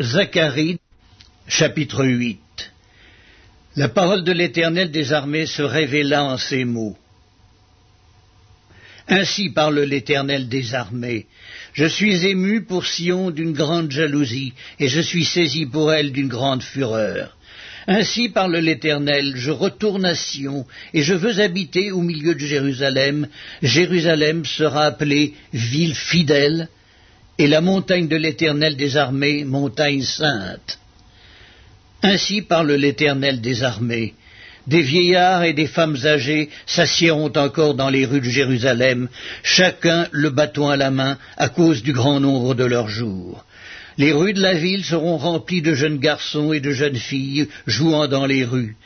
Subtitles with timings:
[0.00, 0.78] Zacharie,
[1.46, 2.40] chapitre 8
[3.76, 6.96] La parole de l'Éternel des armées se révéla en ces mots.
[9.06, 11.26] Ainsi parle l'Éternel des armées.
[11.74, 16.28] Je suis ému pour Sion d'une grande jalousie, et je suis saisi pour elle d'une
[16.28, 17.36] grande fureur.
[17.86, 20.64] Ainsi parle l'Éternel, je retourne à Sion,
[20.94, 23.28] et je veux habiter au milieu de Jérusalem.
[23.60, 26.70] Jérusalem sera appelée ville fidèle,
[27.38, 30.78] et la montagne de l'Éternel des armées, montagne sainte.
[32.02, 34.14] Ainsi parle l'Éternel des armées.
[34.66, 39.08] Des vieillards et des femmes âgées s'assiéront encore dans les rues de Jérusalem,
[39.42, 43.44] chacun le bâton à la main à cause du grand nombre de leurs jours.
[43.98, 48.06] Les rues de la ville seront remplies de jeunes garçons et de jeunes filles jouant
[48.06, 48.76] dans les rues.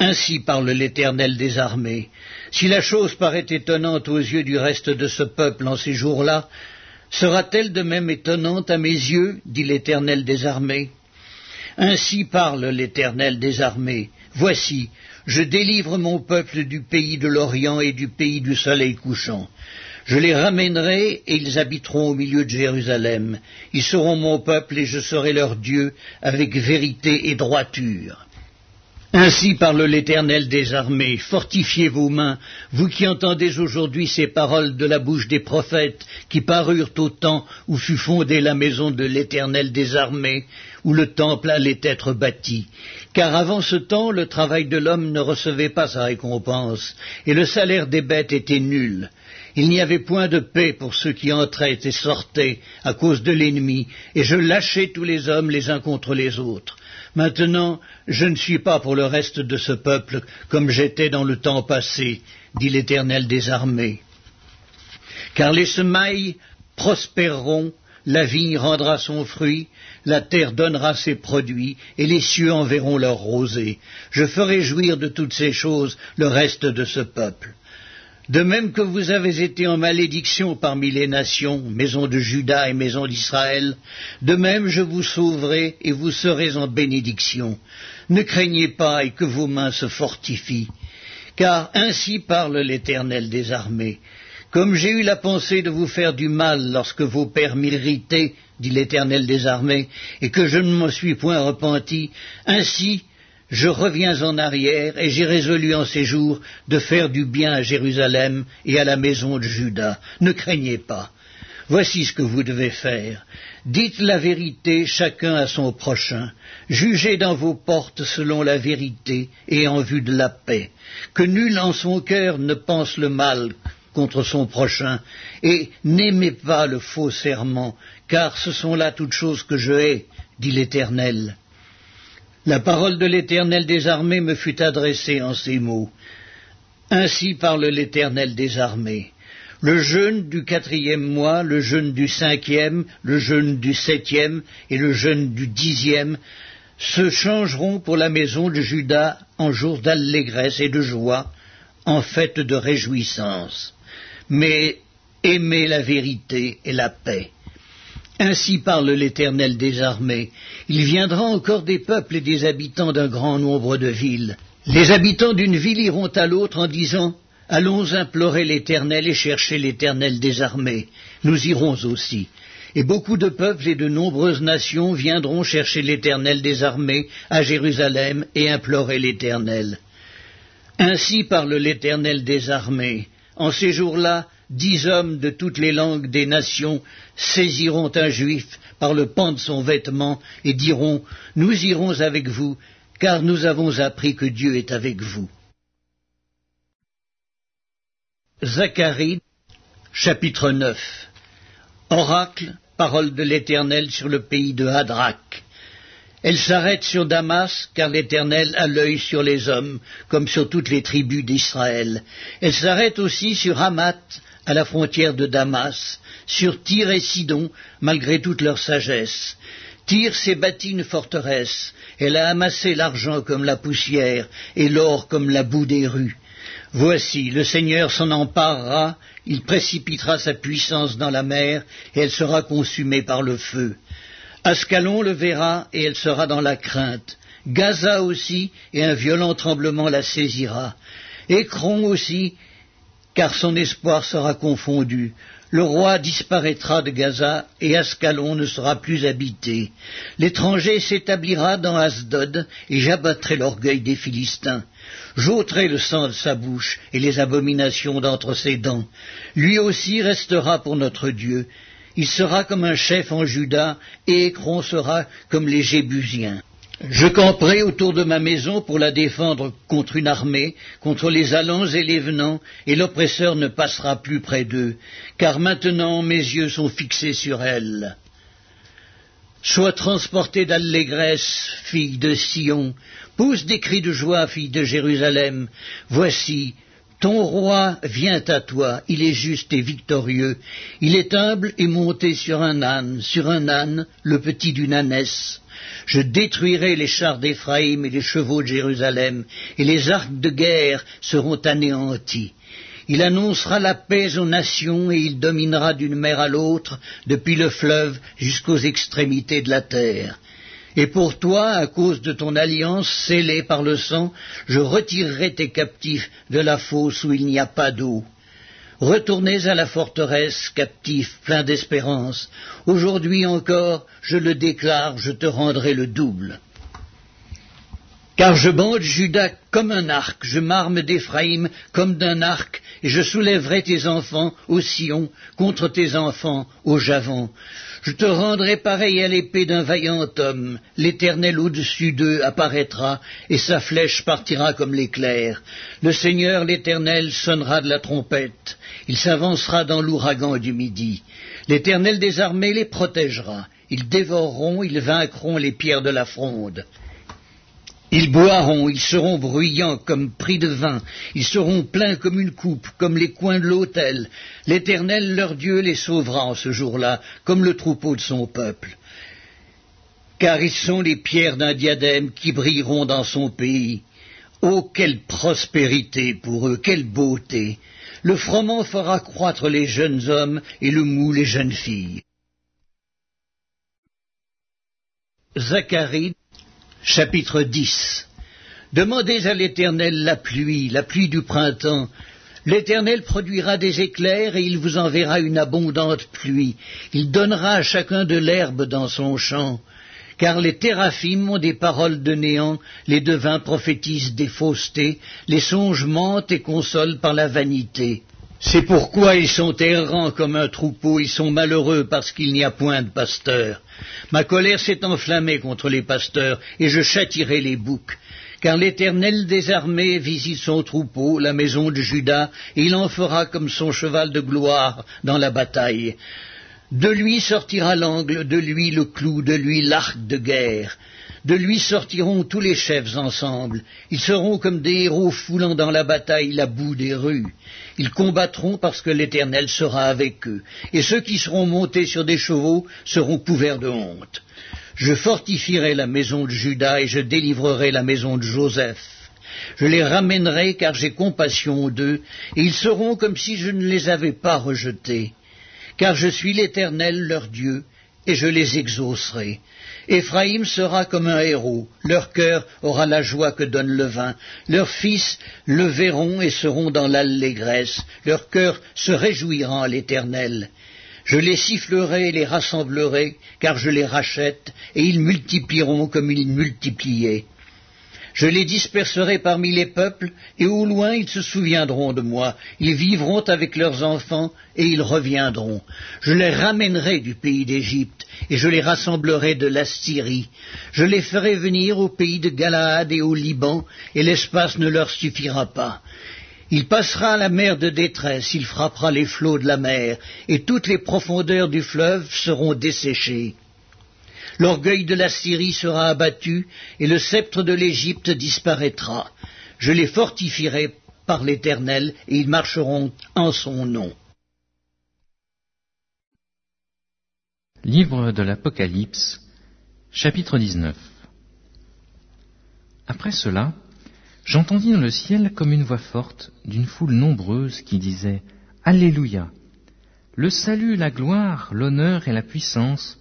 [0.00, 2.08] Ainsi parle l'Éternel des armées.
[2.50, 6.48] Si la chose paraît étonnante aux yeux du reste de ce peuple en ces jours-là,
[7.10, 10.90] Sera-t-elle de même étonnante à mes yeux dit l'Éternel des armées.
[11.76, 14.10] Ainsi parle l'Éternel des armées.
[14.34, 14.90] Voici,
[15.26, 19.48] je délivre mon peuple du pays de l'Orient et du pays du soleil couchant.
[20.06, 23.38] Je les ramènerai et ils habiteront au milieu de Jérusalem.
[23.74, 28.27] Ils seront mon peuple et je serai leur Dieu avec vérité et droiture.
[29.14, 32.38] Ainsi parle l'Éternel des armées, fortifiez vos mains,
[32.72, 37.46] vous qui entendez aujourd'hui ces paroles de la bouche des prophètes, qui parurent au temps
[37.68, 40.44] où fut fondée la maison de l'Éternel des armées,
[40.84, 42.66] où le temple allait être bâti.
[43.14, 46.94] Car avant ce temps, le travail de l'homme ne recevait pas sa récompense,
[47.26, 49.08] et le salaire des bêtes était nul.
[49.56, 53.32] Il n'y avait point de paix pour ceux qui entraient et sortaient à cause de
[53.32, 56.76] l'ennemi, et je lâchais tous les hommes les uns contre les autres.
[57.14, 61.36] Maintenant, je ne suis pas pour le reste de ce peuple comme j'étais dans le
[61.36, 62.22] temps passé,
[62.56, 64.02] dit l'Éternel des armées.
[65.34, 66.36] Car les semailles
[66.76, 67.72] prospéreront,
[68.06, 69.68] la vigne rendra son fruit,
[70.04, 73.78] la terre donnera ses produits, et les cieux enverront leur rosée.
[74.10, 77.54] Je ferai jouir de toutes ces choses le reste de ce peuple.
[78.28, 82.74] De même que vous avez été en malédiction parmi les nations, maison de Juda et
[82.74, 83.76] maison d'Israël,
[84.20, 87.58] de même je vous sauverai et vous serez en bénédiction.
[88.10, 90.68] Ne craignez pas et que vos mains se fortifient.
[91.36, 93.98] Car ainsi parle l'Éternel des armées.
[94.50, 98.70] Comme j'ai eu la pensée de vous faire du mal lorsque vos pères m'irritaient, dit
[98.70, 99.88] l'Éternel des armées,
[100.20, 102.10] et que je ne me suis point repenti,
[102.44, 103.04] ainsi
[103.50, 107.62] je reviens en arrière et j'ai résolu en ces jours de faire du bien à
[107.62, 109.98] Jérusalem et à la maison de Juda.
[110.20, 111.10] Ne craignez pas.
[111.70, 113.26] Voici ce que vous devez faire.
[113.66, 116.30] Dites la vérité chacun à son prochain.
[116.70, 120.70] Jugez dans vos portes selon la vérité et en vue de la paix.
[121.12, 123.52] Que nul en son cœur ne pense le mal
[123.92, 125.00] contre son prochain,
[125.42, 127.76] et n'aimez pas le faux serment,
[128.06, 130.06] car ce sont là toutes choses que je hais,
[130.38, 131.36] dit l'Éternel.
[132.48, 135.90] La parole de l'Éternel des armées me fut adressée en ces mots.
[136.88, 139.12] Ainsi parle l'Éternel des armées.
[139.60, 144.40] Le jeûne du quatrième mois, le jeûne du cinquième, le jeûne du septième
[144.70, 146.16] et le jeûne du dixième
[146.78, 151.30] se changeront pour la maison de Judas en jours d'allégresse et de joie,
[151.84, 153.74] en fête de réjouissance.
[154.30, 154.78] Mais
[155.22, 157.30] aimez la vérité et la paix.
[158.18, 160.30] Ainsi parle l'Éternel des armées.
[160.68, 164.36] Il viendra encore des peuples et des habitants d'un grand nombre de villes.
[164.66, 167.14] Les habitants d'une ville iront à l'autre en disant
[167.48, 170.88] Allons implorer l'Éternel et chercher l'Éternel des armées.
[171.24, 172.28] Nous irons aussi.
[172.74, 178.26] Et beaucoup de peuples et de nombreuses nations viendront chercher l'Éternel des armées à Jérusalem
[178.34, 179.78] et implorer l'Éternel.
[180.78, 183.08] Ainsi parle l'Éternel des armées.
[183.36, 186.82] En ces jours-là, dix hommes de toutes les langues des nations
[187.16, 191.04] saisiront un juif par le pan de son vêtement et diront
[191.36, 192.56] Nous irons avec vous,
[192.98, 195.28] car nous avons appris que Dieu est avec vous.
[198.42, 199.20] Zacharie,
[199.92, 201.08] chapitre 9
[201.90, 205.42] Oracle, parole de l'Éternel sur le pays de Hadrach.
[206.22, 210.82] Elle s'arrête sur Damas, car l'Éternel a l'œil sur les hommes, comme sur toutes les
[210.82, 212.02] tribus d'Israël.
[212.40, 217.50] Elle s'arrête aussi sur Hamath, à la frontière de Damas, sur Tyr et Sidon,
[217.82, 219.36] malgré toute leur sagesse.
[219.84, 225.28] Tyr s'est bâti une forteresse, elle a amassé l'argent comme la poussière, et l'or comme
[225.28, 226.16] la boue des rues.
[226.72, 228.96] Voici, le Seigneur s'en emparera,
[229.26, 231.62] il précipitera sa puissance dans la mer,
[231.94, 233.76] et elle sera consumée par le feu.
[234.44, 237.18] Ascalon le verra, et elle sera dans la crainte.
[237.46, 240.74] Gaza aussi, et un violent tremblement la saisira.
[241.28, 242.34] Écron aussi,
[243.18, 245.12] car son espoir sera confondu.
[245.50, 249.72] Le roi disparaîtra de Gaza et Ascalon ne sera plus habité.
[250.20, 254.62] L'étranger s'établira dans Asdod et j'abattrai l'orgueil des Philistins.
[255.16, 258.84] J'ôterai le sang de sa bouche et les abominations d'entre ses dents.
[259.34, 261.48] Lui aussi restera pour notre Dieu.
[261.96, 266.40] Il sera comme un chef en Juda et Écron sera comme les Jébusiens.
[266.80, 271.66] Je camperai autour de ma maison pour la défendre contre une armée, contre les allants
[271.66, 274.76] et les venants, et l'oppresseur ne passera plus près d'eux,
[275.18, 277.96] car maintenant mes yeux sont fixés sur elle.
[279.42, 282.74] Sois transportée d'allégresse, fille de Sion,
[283.16, 285.48] pousse des cris de joie, fille de Jérusalem.
[285.88, 286.54] Voici,
[287.00, 290.36] ton roi vient à toi, il est juste et victorieux,
[290.80, 295.40] il est humble et monté sur un âne, sur un âne, le petit d'une ânesse.
[295.86, 299.24] Je détruirai les chars d'Éphraïm et les chevaux de Jérusalem,
[299.56, 302.32] et les arcs de guerre seront anéantis.
[302.88, 307.50] Il annoncera la paix aux nations et il dominera d'une mer à l'autre, depuis le
[307.50, 310.18] fleuve jusqu'aux extrémités de la terre.
[310.76, 314.12] Et pour toi, à cause de ton alliance scellée par le sang,
[314.46, 318.04] je retirerai tes captifs de la fosse où il n'y a pas d'eau.
[318.80, 322.30] Retournez à la forteresse, captifs, pleins d'espérance.
[322.66, 326.38] Aujourd'hui encore, je le déclare, je te rendrai le double.
[328.18, 333.00] Car je bande Judas comme un arc, je m'arme d'Éphraïm comme d'un arc, et je
[333.00, 337.30] soulèverai tes enfants au Sion contre tes enfants au Javon.
[337.82, 340.58] Je te rendrai pareil à l'épée d'un vaillant homme.
[340.76, 343.00] L'Éternel au-dessus d'eux apparaîtra,
[343.30, 345.40] et sa flèche partira comme l'éclair.
[345.84, 348.58] Le Seigneur l'Éternel sonnera de la trompette.
[348.88, 351.04] Il s'avancera dans l'ouragan du midi.
[351.46, 353.46] L'Éternel des armées les protégera.
[353.70, 356.64] Ils dévoreront, ils vaincront les pierres de la fronde.
[357.90, 360.82] Ils boiront, ils seront bruyants comme pris de vin,
[361.14, 364.10] ils seront pleins comme une coupe, comme les coins de l'autel.
[364.46, 368.76] L'Éternel leur Dieu les sauvera en ce jour-là, comme le troupeau de son peuple.
[370.18, 373.82] Car ils sont les pierres d'un diadème qui brilleront dans son pays.
[374.42, 377.58] Oh, quelle prospérité pour eux, quelle beauté.
[378.02, 382.02] Le froment fera croître les jeunes hommes et le mou les jeunes filles.
[385.36, 386.14] Zacharie
[386.82, 388.06] Chapitre 10
[388.72, 391.88] Demandez à l'Éternel la pluie, la pluie du printemps.
[392.46, 396.56] L'Éternel produira des éclairs et il vous enverra une abondante pluie.
[396.92, 399.60] Il donnera à chacun de l'herbe dans son champ.
[400.18, 405.84] Car les théraphim ont des paroles de néant, les devins prophétisent des faussetés, les songes
[405.84, 408.02] mentent et consolent par la vanité.
[408.40, 412.52] C'est pourquoi ils sont errants comme un troupeau, ils sont malheureux parce qu'il n'y a
[412.52, 413.60] point de pasteur.
[414.12, 417.98] Ma colère s'est enflammée contre les pasteurs, et je châtirai les boucs.
[418.40, 423.26] Car l'Éternel des armées visite son troupeau, la maison de Judas, et il en fera
[423.26, 425.96] comme son cheval de gloire dans la bataille.
[426.70, 430.78] De lui sortira l'angle, de lui le clou, de lui l'arc de guerre.
[431.28, 433.62] De lui sortiront tous les chefs ensemble.
[433.90, 437.26] Ils seront comme des héros foulant dans la bataille la boue des rues.
[437.76, 440.42] Ils combattront parce que l'Éternel sera avec eux.
[440.72, 444.22] Et ceux qui seront montés sur des chevaux seront couverts de honte.
[444.74, 448.82] Je fortifierai la maison de Judas et je délivrerai la maison de Joseph.
[449.58, 452.00] Je les ramènerai car j'ai compassion d'eux,
[452.36, 455.12] et ils seront comme si je ne les avais pas rejetés.
[455.76, 457.64] Car je suis l'Éternel leur Dieu,
[458.08, 459.38] et je les exaucerai.
[459.86, 464.14] Éphraïm sera comme un héros, leur cœur aura la joie que donne le vin,
[464.48, 470.50] leurs fils le verront et seront dans l'allégresse, leur cœur se réjouira à l'Éternel.
[471.04, 476.28] Je les sifflerai et les rassemblerai, car je les rachète, et ils multiplieront comme ils
[476.28, 477.24] multipliaient.
[478.18, 480.10] Je les disperserai parmi les peuples,
[480.40, 482.36] et au loin ils se souviendront de moi.
[482.58, 485.60] Ils vivront avec leurs enfants, et ils reviendront.
[486.00, 490.28] Je les ramènerai du pays d'Égypte, et je les rassemblerai de l'Assyrie.
[490.72, 494.90] Je les ferai venir au pays de Galaad et au Liban, et l'espace ne leur
[494.90, 495.80] suffira pas.
[496.50, 499.96] Il passera la mer de détresse, il frappera les flots de la mer,
[500.26, 503.36] et toutes les profondeurs du fleuve seront desséchées.
[504.38, 506.46] L'orgueil de la Syrie sera abattu,
[506.78, 509.10] et le sceptre de l'Égypte disparaîtra.
[509.58, 510.74] Je les fortifierai
[511.06, 513.94] par l'Éternel, et ils marcheront en son nom.
[517.64, 519.20] Livre de l'Apocalypse,
[519.90, 520.76] chapitre 19
[522.86, 523.52] Après cela,
[524.24, 528.22] j'entendis dans le ciel comme une voix forte d'une foule nombreuse qui disait
[528.64, 529.30] Alléluia
[530.14, 532.97] Le salut, la gloire, l'honneur et la puissance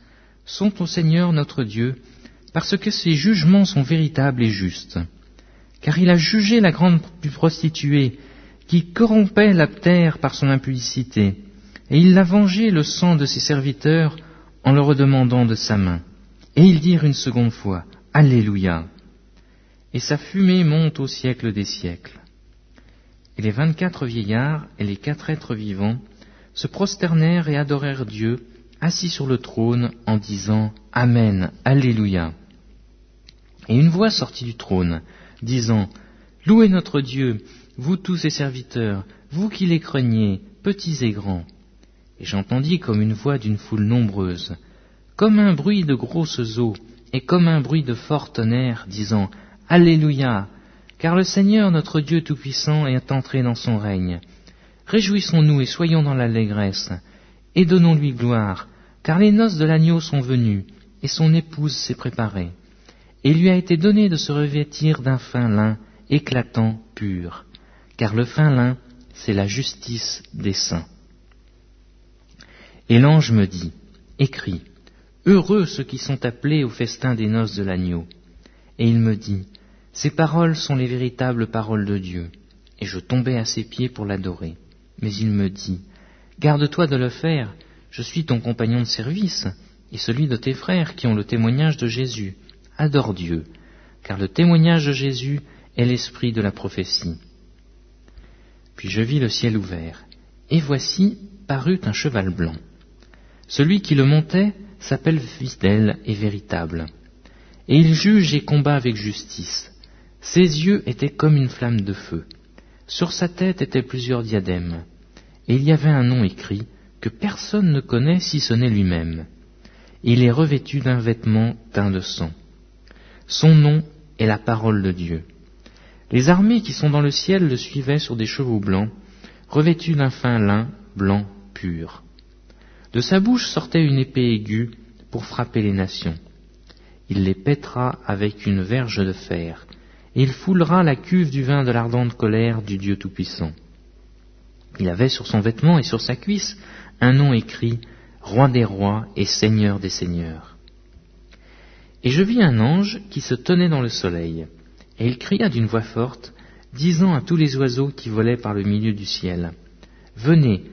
[0.48, 2.02] sont au Seigneur notre Dieu,
[2.54, 4.98] parce que ses jugements sont véritables et justes.
[5.82, 7.02] Car il a jugé la grande
[7.34, 8.18] prostituée,
[8.68, 11.36] qui corrompait la terre par son impudicité,
[11.90, 14.18] Et il a vengé le sang de ses serviteurs
[14.64, 16.02] en le redemandant de sa main.
[16.56, 18.86] Et ils dirent une seconde fois, Alléluia.
[19.94, 22.20] Et sa fumée monte au siècle des siècles.
[23.38, 26.00] Et les vingt-quatre vieillards et les quatre êtres vivants
[26.54, 28.38] se prosternèrent et adorèrent Dieu,
[28.82, 32.34] assis sur le trône, en disant Amen, Alléluia.
[33.70, 35.02] Et une voix sortit du trône,
[35.42, 35.90] disant
[36.46, 37.44] Louez notre Dieu,
[37.78, 41.46] vous tous ses serviteurs, vous qui les craignez, petits et grands.
[42.20, 44.56] Et j'entendis comme une voix d'une foule nombreuse,
[45.16, 46.76] comme un bruit de grosses eaux,
[47.14, 49.30] et comme un bruit de fort tonnerre, disant
[49.70, 50.48] Alléluia,
[51.00, 54.20] car le Seigneur notre Dieu Tout-Puissant est entré dans son règne.
[54.88, 56.92] Réjouissons-nous et soyons dans l'allégresse,
[57.56, 58.68] et donnons-lui gloire,
[59.04, 60.66] car les noces de l'agneau sont venues,
[61.02, 62.52] et son épouse s'est préparée.
[63.24, 65.78] Et il lui a été donné de se revêtir d'un fin lin,
[66.10, 67.46] éclatant, pur,
[67.98, 68.78] car le fin lin,
[69.14, 70.86] c'est la justice des saints.
[72.90, 73.74] Et l'ange me dit,
[74.20, 74.62] écris,
[75.26, 78.08] Heureux ceux qui sont appelés au festin des noces de l'agneau.
[78.80, 79.46] Et il me dit,
[79.92, 82.30] Ces paroles sont les véritables paroles de Dieu.
[82.80, 84.56] Et je tombai à ses pieds pour l'adorer.
[85.02, 85.82] Mais il me dit,
[86.40, 87.54] Garde-toi de le faire,
[87.90, 89.48] je suis ton compagnon de service,
[89.92, 92.36] et celui de tes frères qui ont le témoignage de Jésus.
[92.78, 93.46] Adore Dieu,
[94.04, 95.42] car le témoignage de Jésus
[95.78, 97.18] est l'esprit de la prophétie.
[98.76, 100.06] Puis je vis le ciel ouvert,
[100.52, 101.18] et voici
[101.48, 102.56] parut un cheval blanc.
[103.48, 106.86] Celui qui le montait s'appelle fidèle et véritable.
[107.68, 109.72] Et il juge et combat avec justice.
[110.22, 112.26] Ses yeux étaient comme une flamme de feu.
[112.86, 114.84] Sur sa tête étaient plusieurs diadèmes.
[115.48, 116.68] Et il y avait un nom écrit
[117.02, 119.26] que personne ne connaît si ce n'est lui-même.
[120.04, 122.32] Il est revêtu d'un vêtement teint de sang.
[123.28, 123.84] Son nom
[124.20, 125.24] est la parole de Dieu.
[126.12, 128.90] Les armées qui sont dans le ciel le suivaient sur des chevaux blancs,
[129.50, 132.04] revêtus d'un fin lin blanc pur.
[132.94, 134.72] De sa bouche sortait une épée aiguë
[135.12, 136.16] pour frapper les nations.
[137.10, 139.68] Il les pètera avec une verge de fer,
[140.16, 143.52] et il foulera la cuve du vin de l'ardente colère du Dieu Tout-Puissant.
[144.80, 146.58] Il avait sur son vêtement et sur sa cuisse
[147.02, 147.80] un nom écrit
[148.22, 150.58] Roi des rois et Seigneur des seigneurs.
[152.04, 154.48] Et je vis un ange qui se tenait dans le soleil,
[155.00, 156.34] et il cria d'une voix forte,
[156.74, 159.52] disant à tous les oiseaux qui volaient par le milieu du ciel,
[160.16, 160.64] Venez,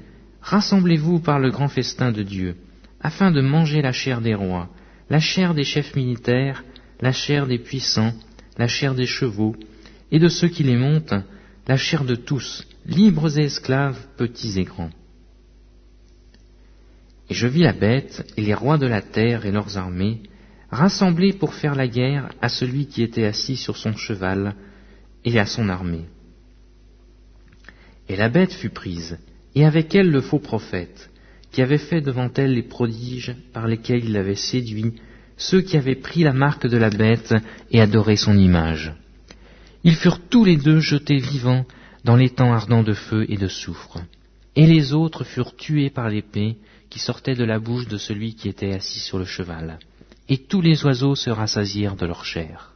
[0.42, 2.56] Rassemblez-vous par le grand festin de Dieu,
[3.00, 4.68] afin de manger la chair des rois,
[5.08, 6.64] la chair des chefs militaires,
[7.00, 8.12] la chair des puissants,
[8.58, 9.56] la chair des chevaux,
[10.12, 11.14] et de ceux qui les montent,
[11.66, 14.90] la chair de tous, libres et esclaves, petits et grands.
[17.30, 20.22] Et je vis la bête et les rois de la terre et leurs armées,
[20.70, 24.54] rassemblés pour faire la guerre à celui qui était assis sur son cheval
[25.24, 26.06] et à son armée.
[28.08, 29.18] Et la bête fut prise,
[29.54, 31.10] et avec elle le faux prophète,
[31.50, 34.94] qui avait fait devant elle les prodiges par lesquels il avait séduit
[35.36, 37.34] ceux qui avaient pris la marque de la bête
[37.70, 38.92] et adoré son image.
[39.84, 41.66] Ils furent tous les deux jetés vivants
[42.04, 43.98] dans les temps ardents de feu et de soufre,
[44.56, 46.56] et les autres furent tués par l'épée
[46.88, 49.78] qui sortait de la bouche de celui qui était assis sur le cheval,
[50.28, 52.73] et tous les oiseaux se rassasièrent de leur chair.